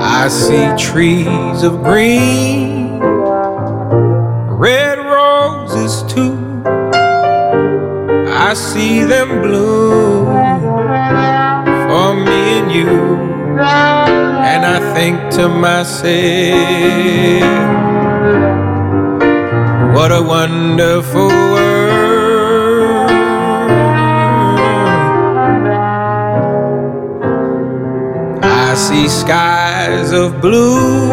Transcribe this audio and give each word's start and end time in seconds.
I 0.00 0.26
see 0.28 0.74
trees 0.76 1.62
of 1.62 1.84
green, 1.84 2.98
red 4.58 4.98
roses 4.98 6.02
too. 6.12 6.36
I 6.66 8.54
see 8.54 9.04
them 9.04 9.40
bloom 9.40 10.26
for 11.86 12.14
me 12.14 12.58
and 12.58 12.72
you. 12.72 13.16
And 13.60 14.66
I 14.66 14.80
think 14.94 15.30
to 15.34 15.48
myself, 15.48 16.02
what 19.94 20.10
a 20.10 20.20
wonderful 20.20 21.47
see 28.88 29.06
skies 29.06 30.12
of 30.12 30.40
blue, 30.40 31.08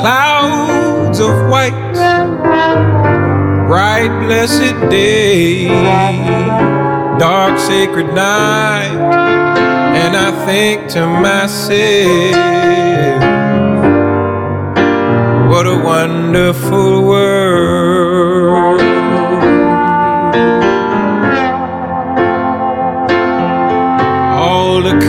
clouds 0.00 1.18
of 1.18 1.34
white, 1.48 1.94
bright 3.66 4.12
blessed 4.26 4.78
day, 4.90 5.66
dark 7.18 7.58
sacred 7.58 8.08
night, 8.08 8.98
and 10.02 10.14
I 10.14 10.30
think 10.44 10.90
to 10.90 11.06
myself, 11.06 11.72
what 15.50 15.66
a 15.66 15.82
wonderful 15.82 17.02
world. 17.02 19.07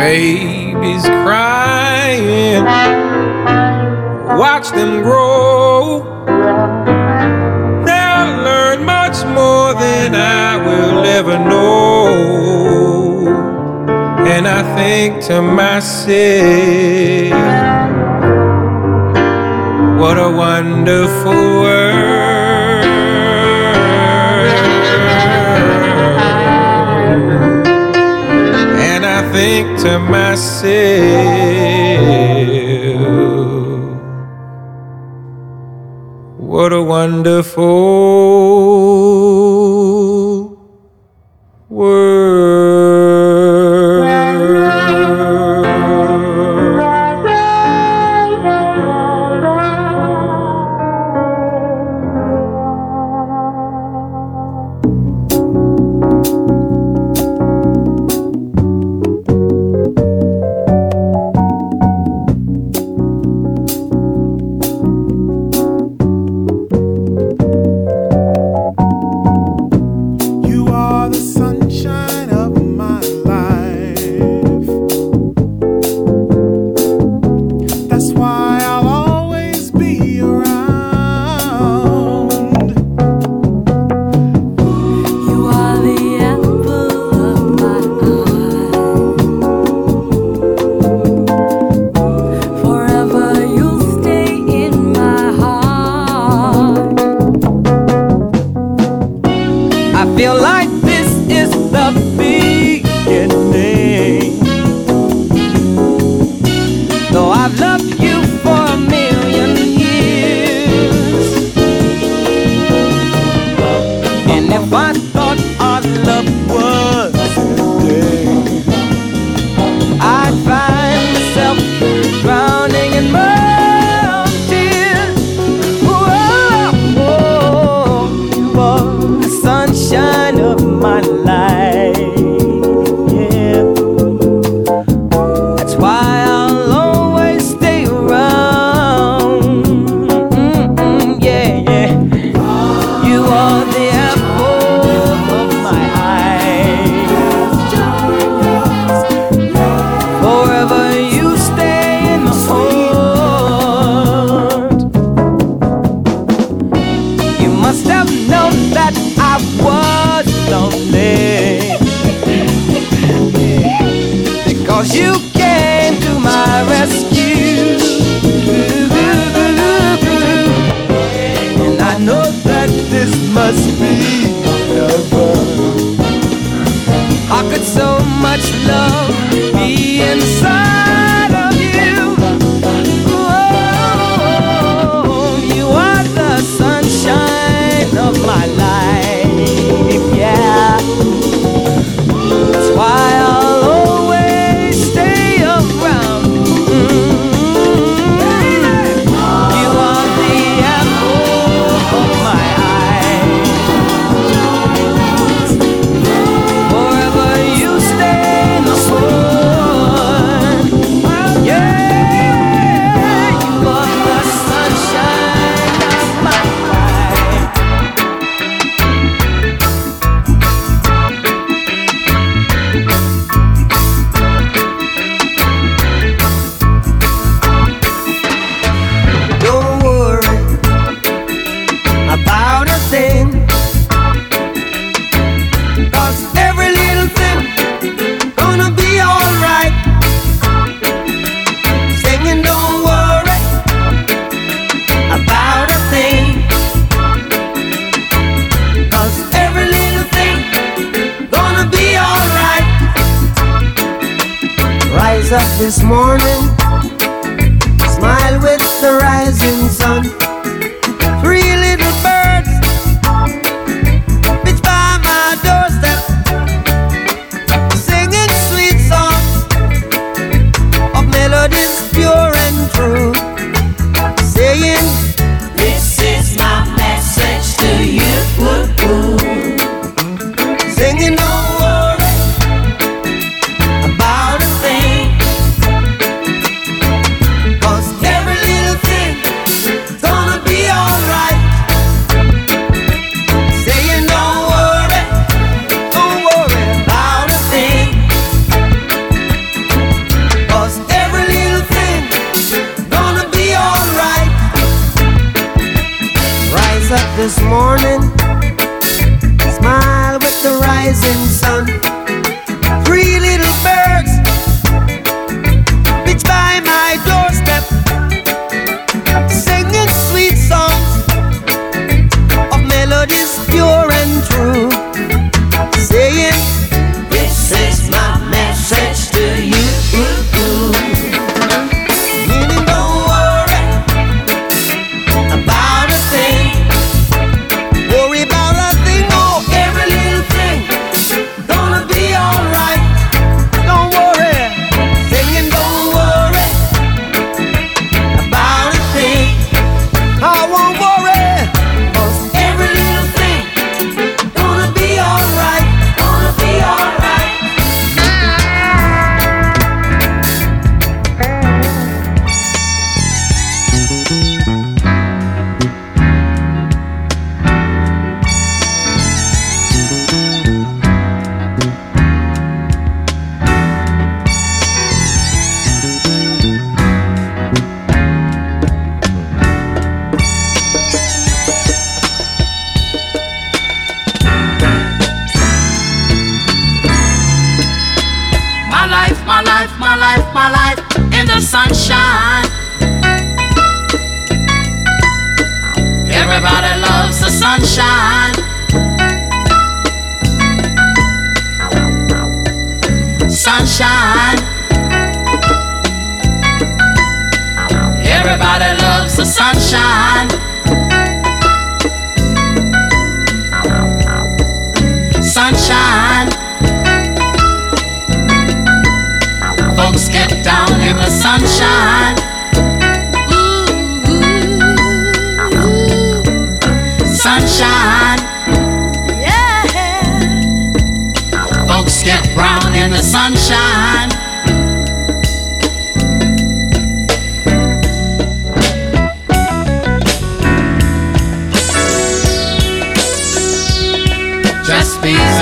babies 0.00 1.04
crying, 1.24 2.64
watch 4.42 4.70
them 4.70 5.02
grow. 5.02 6.02
They'll 7.86 8.34
learn 8.48 8.78
much 8.96 9.18
more 9.38 9.74
than 9.74 10.14
I 10.14 10.56
will 10.66 11.04
ever 11.04 11.38
know. 11.38 12.06
And 14.26 14.48
I 14.48 14.62
think 14.74 15.22
to 15.24 15.42
myself, 15.42 16.14
what 20.00 20.16
a 20.16 20.30
wonderful 20.44 21.40
world. 21.62 22.19
Think 29.62 29.78
to 29.80 29.98
myself, 29.98 30.70
what 36.38 36.72
a 36.72 36.82
wonderful 36.82 38.99
this 307.20 307.38
morning. 307.42 308.00
Smile 309.58 310.18
with 310.20 310.42
the 310.42 310.58
rising 310.62 311.26
sun. 311.26 311.49
must 444.98 445.39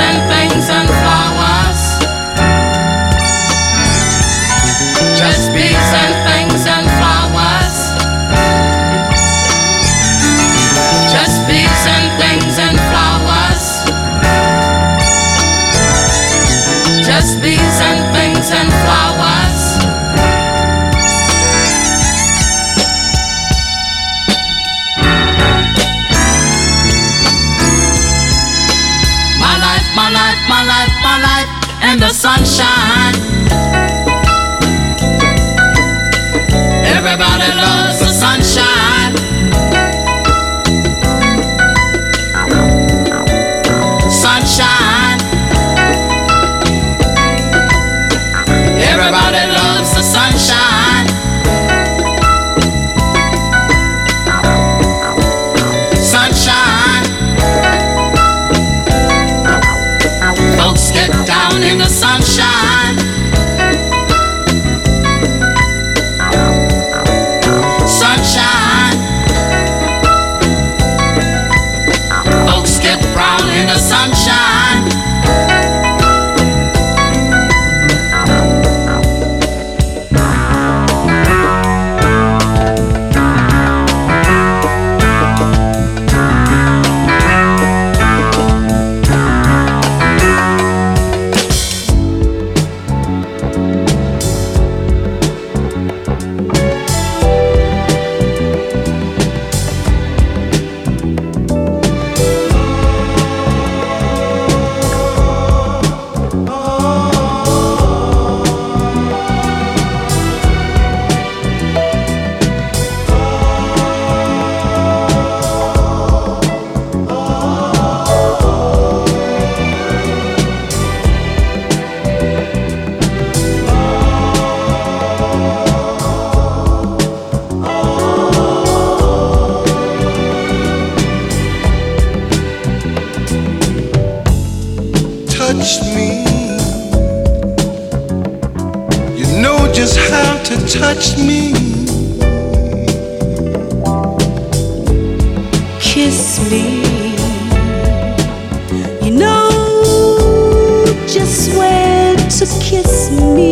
You 149.02 149.10
know 149.10 150.84
just 151.06 151.56
where 151.56 152.14
to 152.16 152.46
kiss 152.62 153.10
me. 153.10 153.47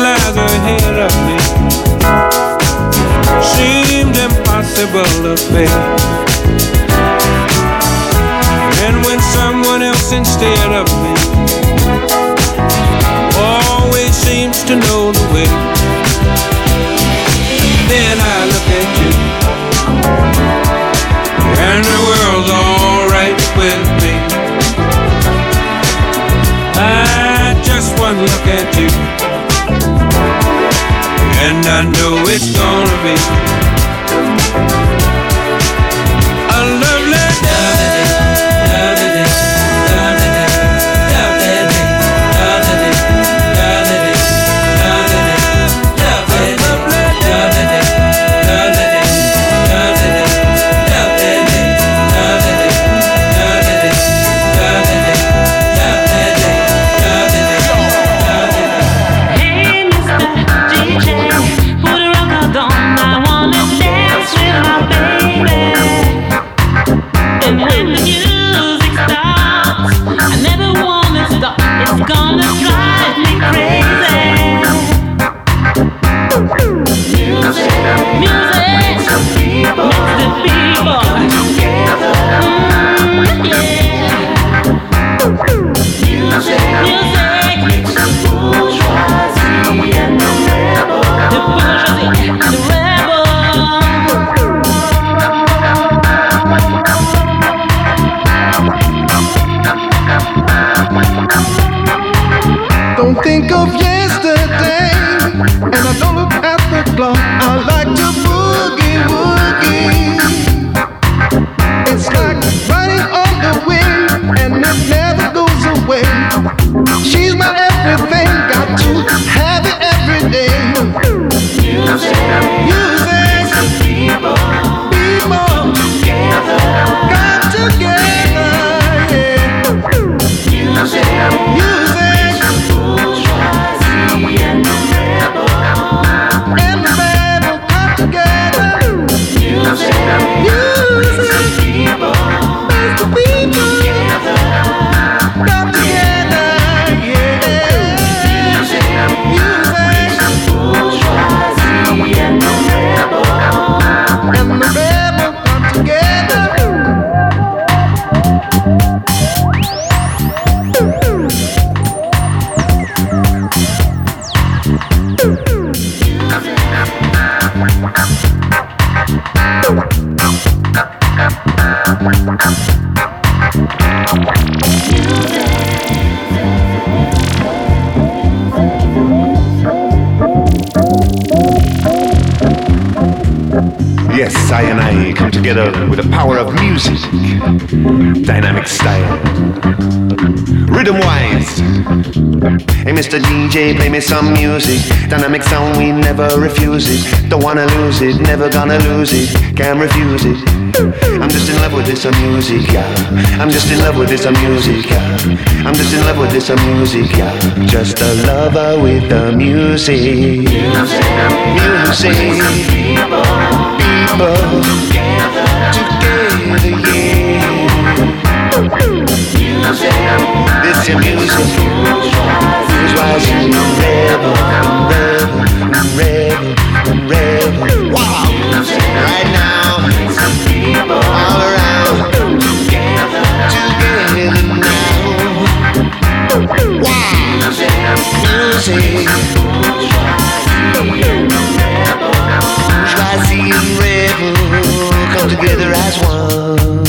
Lies 0.00 0.36
ahead 0.36 0.98
of 1.06 1.12
me 1.26 1.36
seemed 3.54 4.16
impossible 4.16 5.10
to 5.24 5.36
face. 5.52 5.70
And 8.84 8.96
when 9.06 9.20
someone 9.20 9.82
else 9.82 10.12
instead 10.12 10.70
of 10.72 10.86
me 11.02 11.14
always 13.36 14.12
seems 14.14 14.64
to 14.64 14.74
know 14.76 15.12
the 15.12 15.26
way, 15.34 15.50
then 17.92 18.16
I 18.18 18.38
look 18.52 18.68
at 18.80 18.88
you, 19.00 19.12
and 21.68 21.82
the 21.92 22.00
world's 22.08 22.50
alright 22.50 23.38
with 23.60 23.84
me. 24.02 24.14
I 26.74 27.54
just 27.62 27.98
one 28.00 28.18
look 28.20 28.46
at 28.58 28.68
you, 28.80 28.90
and 31.42 31.66
I 31.66 31.82
know 31.82 32.22
it's 32.28 32.50
gonna 32.56 32.96
be 33.02 33.71
DJ, 193.52 193.76
play 193.76 193.90
me 193.90 194.00
some 194.00 194.32
music. 194.32 194.80
Dynamic 195.10 195.42
sound, 195.42 195.76
we 195.76 195.92
never 195.92 196.26
refuse 196.40 196.88
it. 196.88 197.28
Don't 197.28 197.44
wanna 197.44 197.66
lose 197.76 198.00
it, 198.00 198.18
never 198.22 198.48
gonna 198.48 198.78
lose 198.78 199.12
it, 199.12 199.28
can't 199.54 199.78
refuse 199.78 200.24
it. 200.24 200.38
I'm 201.20 201.28
just 201.28 201.50
in 201.50 201.56
love 201.56 201.74
with 201.74 201.84
this 201.84 202.06
music, 202.22 202.72
yeah. 202.72 202.88
I'm 203.38 203.50
just 203.50 203.70
in 203.70 203.78
love 203.80 203.98
with 203.98 204.08
this 204.08 204.24
music, 204.24 204.88
yeah. 204.88 205.66
I'm 205.66 205.74
just 205.74 205.92
in 205.92 206.00
love 206.00 206.16
with 206.16 206.30
this 206.32 206.48
music, 206.48 207.14
yeah. 207.14 207.66
Just 207.66 208.00
a 208.00 208.14
lover 208.26 208.80
with 208.82 209.10
the 209.10 209.32
music. 209.32 210.48
Music, 211.60 212.16
people, 212.72 213.22
together, 214.88 215.44
yeah. 218.80 219.01
This 219.72 220.86
your 220.86 220.98
music, 221.00 221.30
bourgeoisie, 222.68 223.48
rebel, 223.80 224.36
rebel, 224.92 225.40
rebel, 225.96 226.52
rebel. 227.08 227.88
Wow! 227.90 228.28
Right 229.00 229.28
now, 229.32 229.80
all 231.00 231.40
around, 231.48 231.96
together 234.12 234.44
now. 234.60 234.76
Wow! 236.82 237.16
Music, 238.28 239.08
rebel 243.80 244.36
come 245.16 245.28
together 245.30 245.70
as 245.74 245.96
one. 246.02 246.81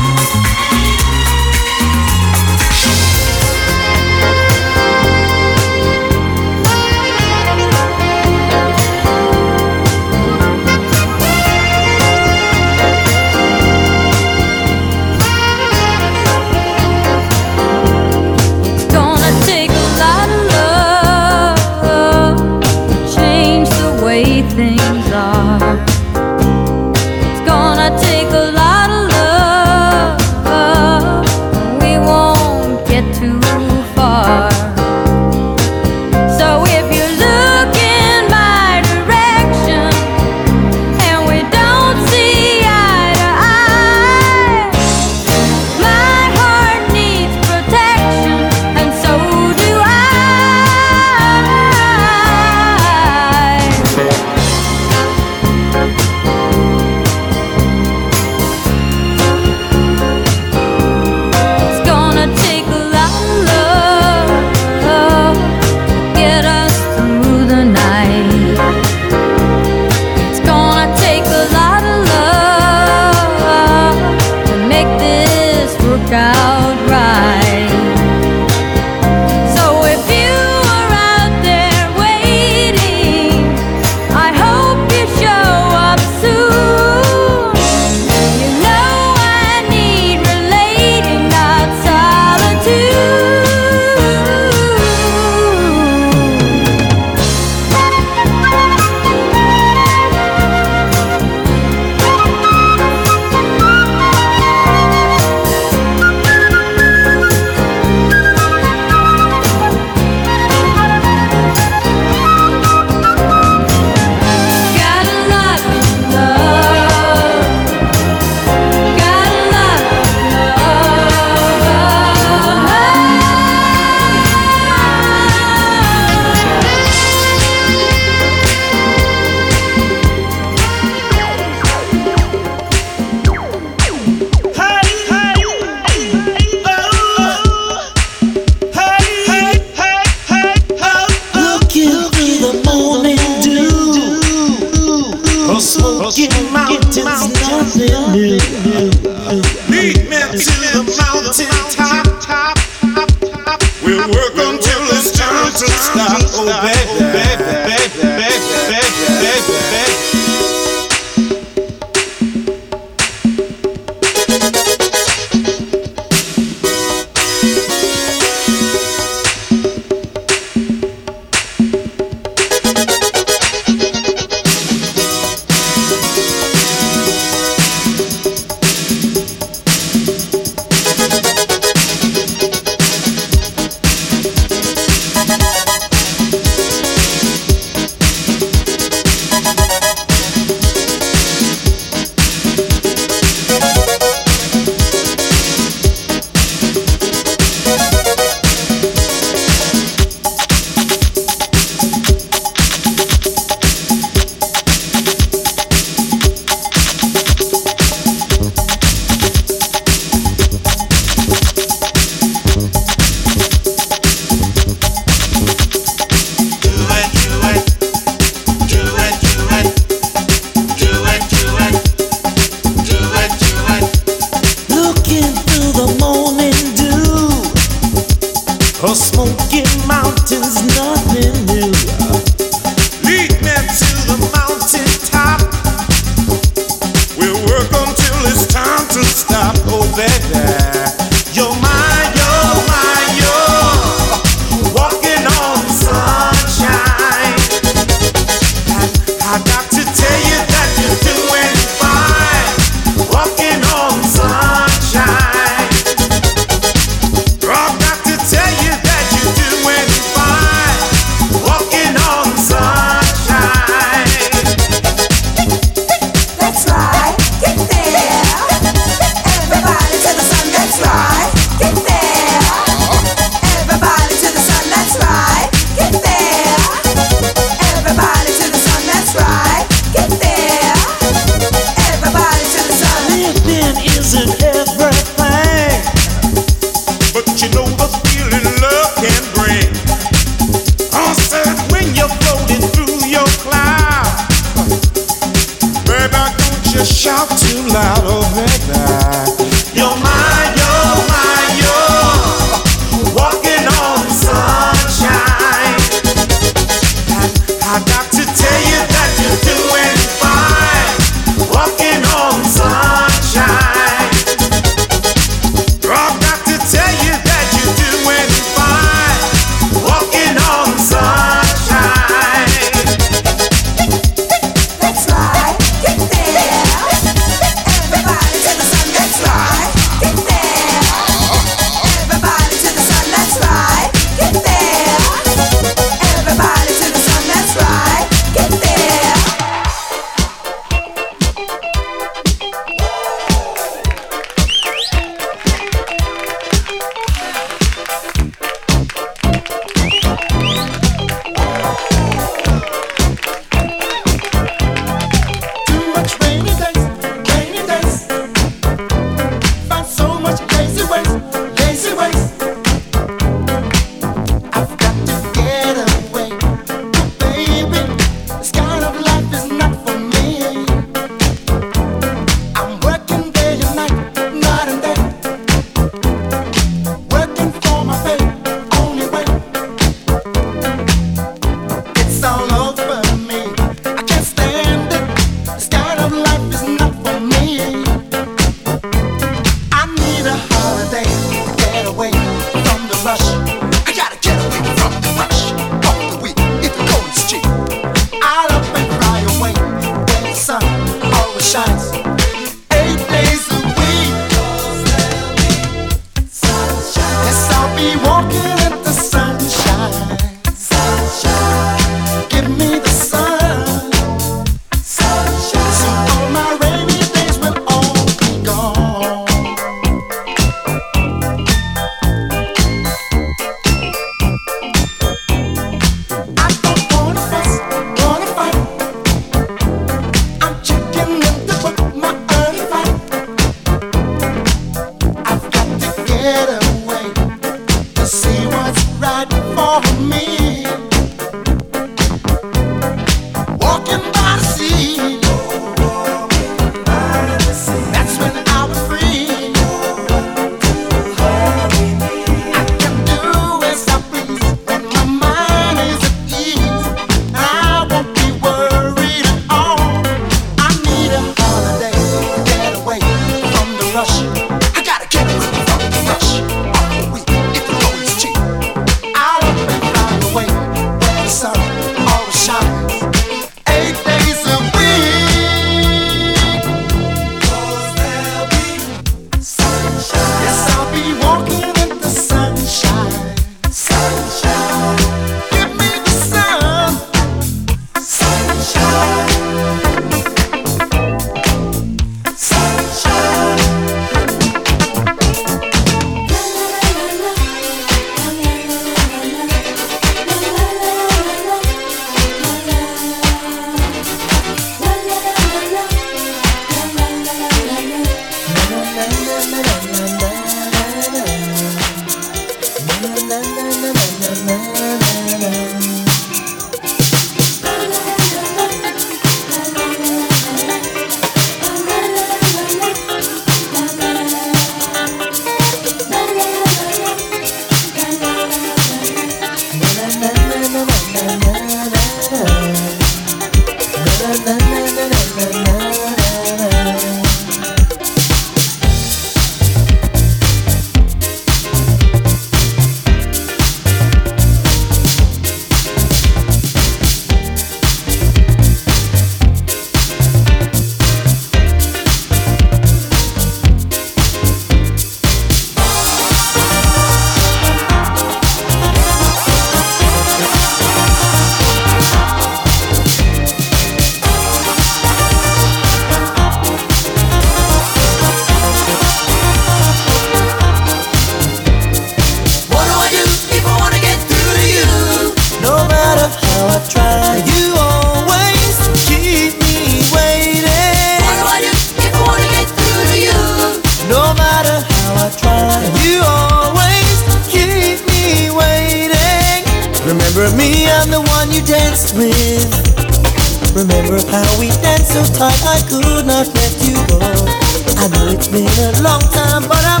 been 598.56 598.96
a 598.96 599.02
long 599.04 599.20
time, 599.36 599.68
but 599.68 599.84
I'm 599.84 600.00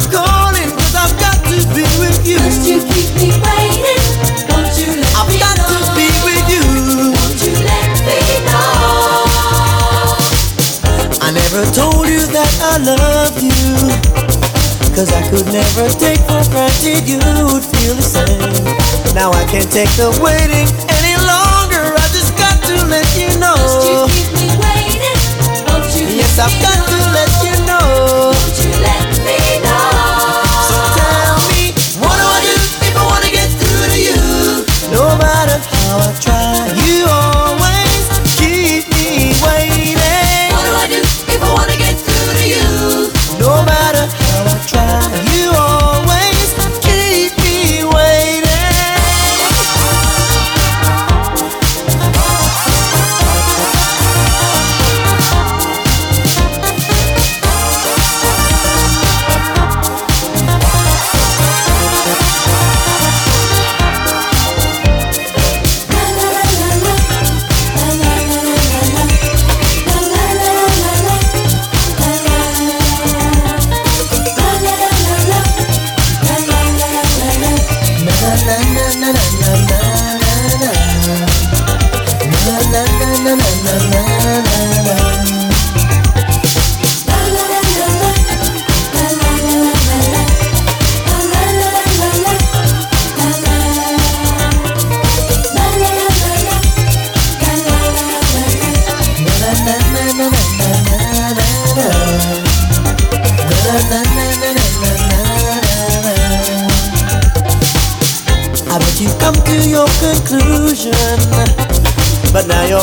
I've 0.96 1.12
got 1.20 1.36
to 1.44 1.56
be 1.76 1.84
with 2.00 2.24
you 2.24 2.40
keep 2.88 3.12
me 3.20 3.28
waiting, 3.44 4.00
won't 4.48 4.72
you 4.80 4.96
let 4.96 5.12
I've 5.12 5.28
got 5.36 5.60
to 5.60 5.76
be 5.92 6.08
with 6.24 6.46
you. 6.48 6.64
Won't 7.12 7.36
you 7.44 7.52
let 7.52 7.92
me 8.08 8.16
know? 8.48 9.36
I 11.20 11.36
never 11.36 11.68
told 11.76 12.08
you 12.08 12.24
that 12.32 12.52
I 12.64 12.80
love 12.80 13.36
you. 13.44 13.52
Cause 14.96 15.12
I 15.12 15.20
could 15.28 15.44
never 15.52 15.92
take 16.00 16.24
for 16.24 16.40
granted 16.48 17.04
you'd 17.04 17.60
feel 17.60 17.92
the 17.92 18.00
same. 18.00 18.40
Now 19.12 19.32
I 19.36 19.44
can't 19.52 19.68
take 19.68 19.92
the 20.00 20.08
waiting 20.24 20.64
any 20.88 21.12
longer. 21.28 21.92
I 21.92 22.06
just 22.16 22.32
got 22.40 22.56
to 22.72 22.74
let 22.88 23.04
you 23.20 23.28
know. 23.36 23.60
You 23.84 24.08
keep 24.08 24.32
me 24.32 24.48
waiting, 24.56 25.20
won't 25.68 25.92
you 25.92 26.08
yes, 26.16 26.40
I've 26.40 26.56
got 26.64 26.85
I've 35.98 36.20
tried. 36.20 36.76
You 36.86 37.15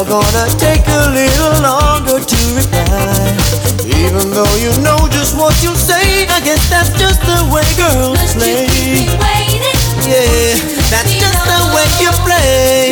You're 0.04 0.20
gonna 0.20 0.52
take 0.60 0.86
a 0.86 1.12
little 1.16 1.64
longer 1.64 2.20
to 2.20 2.40
reply. 2.60 3.38
Even 3.88 4.32
though 4.32 4.56
you 4.60 4.76
know 4.84 5.08
just 5.08 5.38
what 5.38 5.56
you 5.64 5.74
say, 5.76 6.28
I 6.28 6.42
guess 6.44 6.70
that's 6.70 6.92
just 7.00 7.22
the 7.22 7.40
way 7.48 7.64
girls 7.80 8.36
play. 8.36 8.68
Yeah, 10.04 10.60
that's 10.92 11.08
just 11.08 11.40
the 11.48 11.60
way 11.72 11.88
you 12.04 12.12
play. 12.28 12.83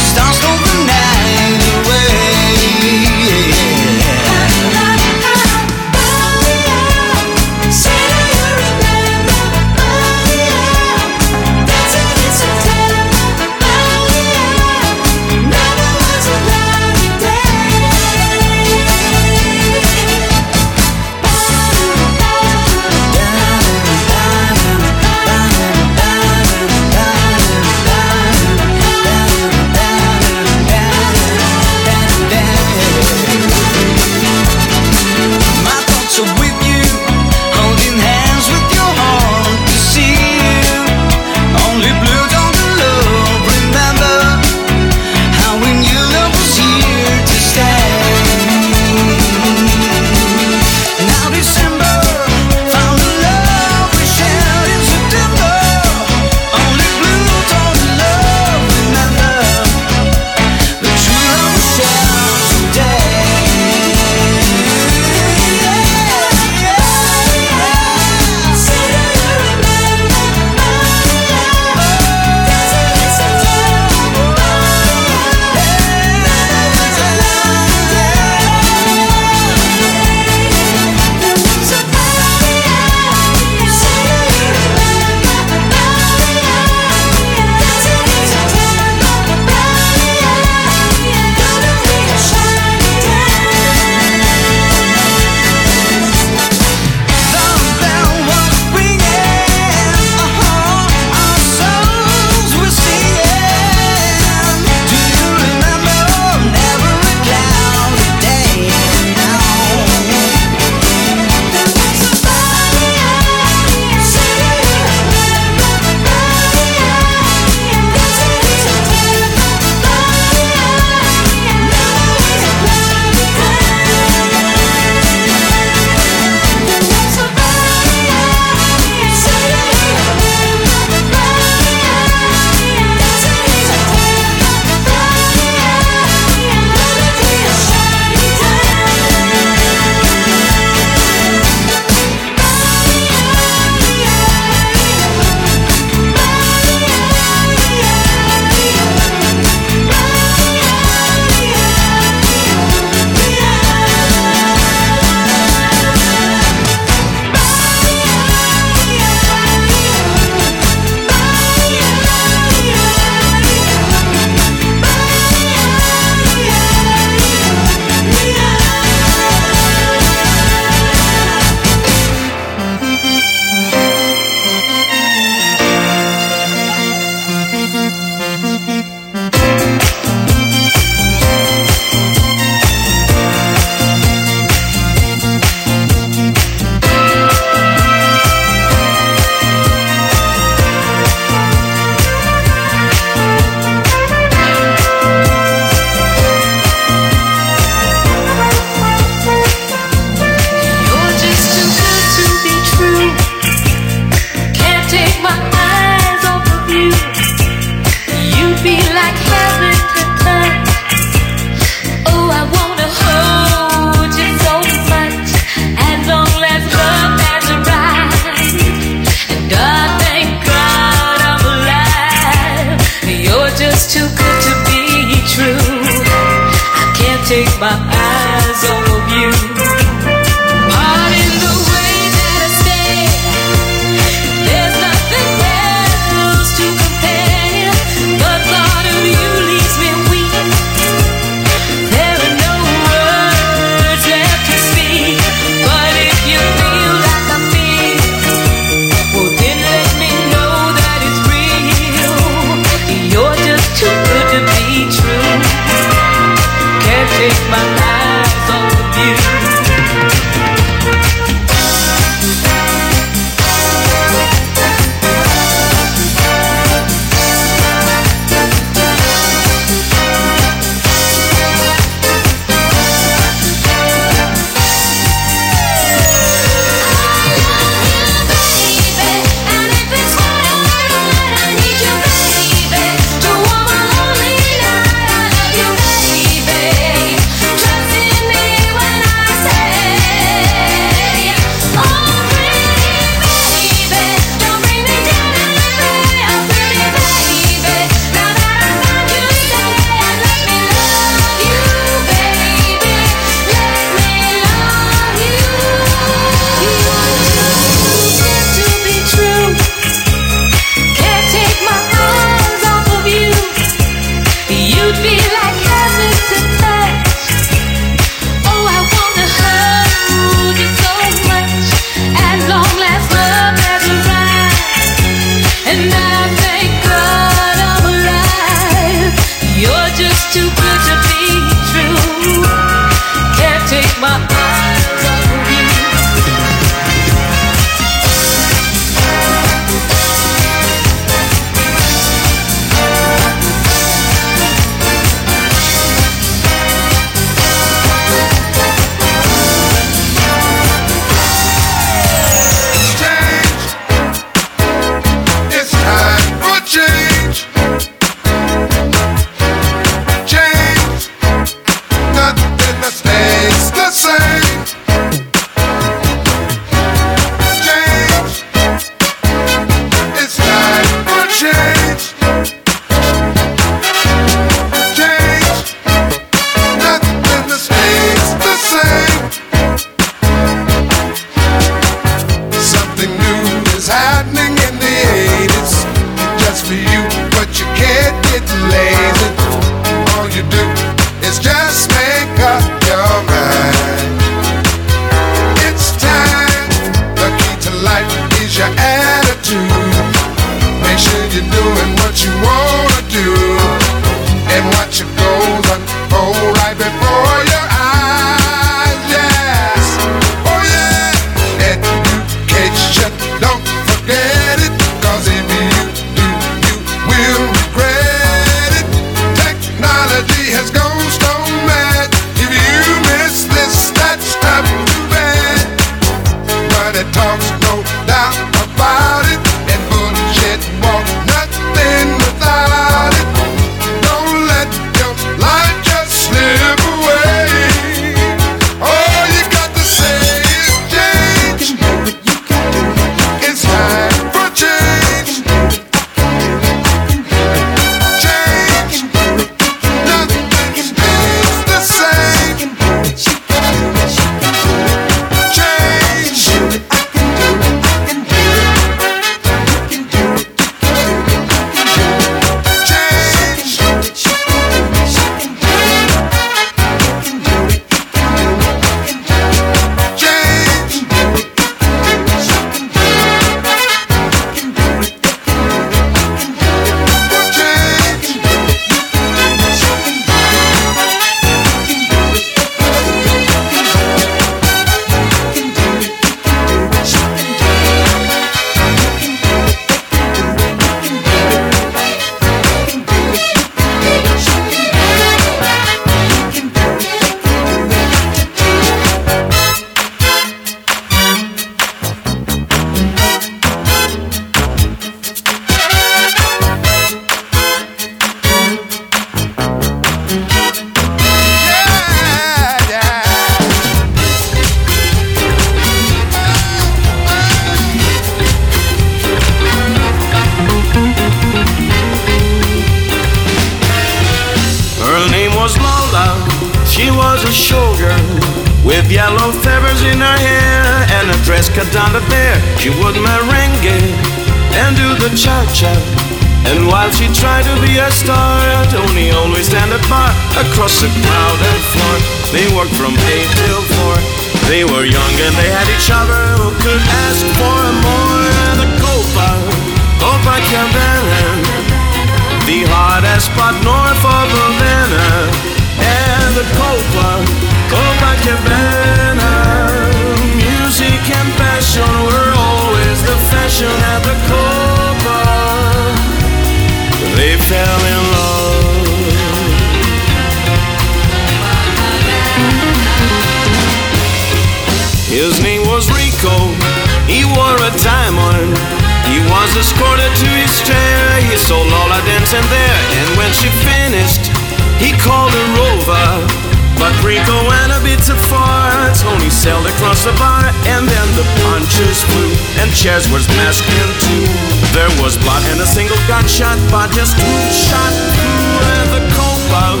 chairs 592.96 593.28
was 593.28 593.46
mashed 593.60 593.84
in 593.84 594.08
two. 594.24 594.48
There 594.96 595.12
was 595.20 595.36
blood 595.36 595.60
and 595.68 595.80
a 595.80 595.86
single 595.86 596.16
gunshot 596.26 596.78
But 596.88 597.12
just 597.12 597.36
two 597.36 597.60
shot 597.68 598.12
who 598.32 598.48
at 598.96 599.06
the 599.12 599.22
Copa, 599.36 600.00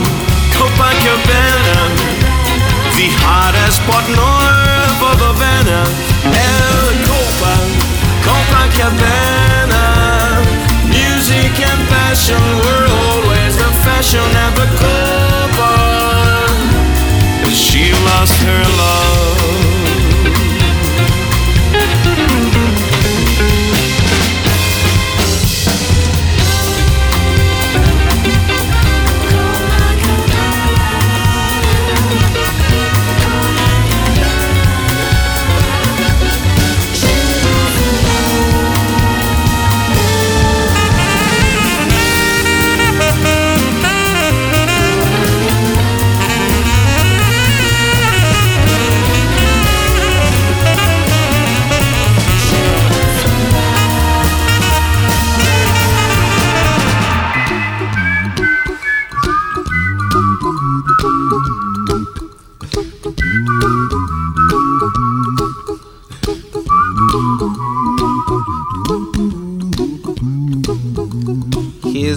copa 0.56 0.88
Copacabana, 0.96 1.78
the 2.96 3.08
hottest 3.20 3.84
spot 3.84 4.06
north 4.16 5.00
of 5.12 5.20
Havana. 5.20 5.80
El 6.32 6.88
Copa, 7.04 7.54
copa 8.24 8.64
Copacabana, 8.72 9.84
music 10.88 11.52
and 11.60 11.82
fashion 11.92 12.40
were 12.64 12.86
always 13.12 13.56
the 13.60 13.70
fashion 13.84 14.24
at 14.44 14.52
the 14.56 14.68
Copa. 14.80 15.72
She 17.52 17.92
lost 18.08 18.40
her 18.42 18.62
love. 18.80 19.35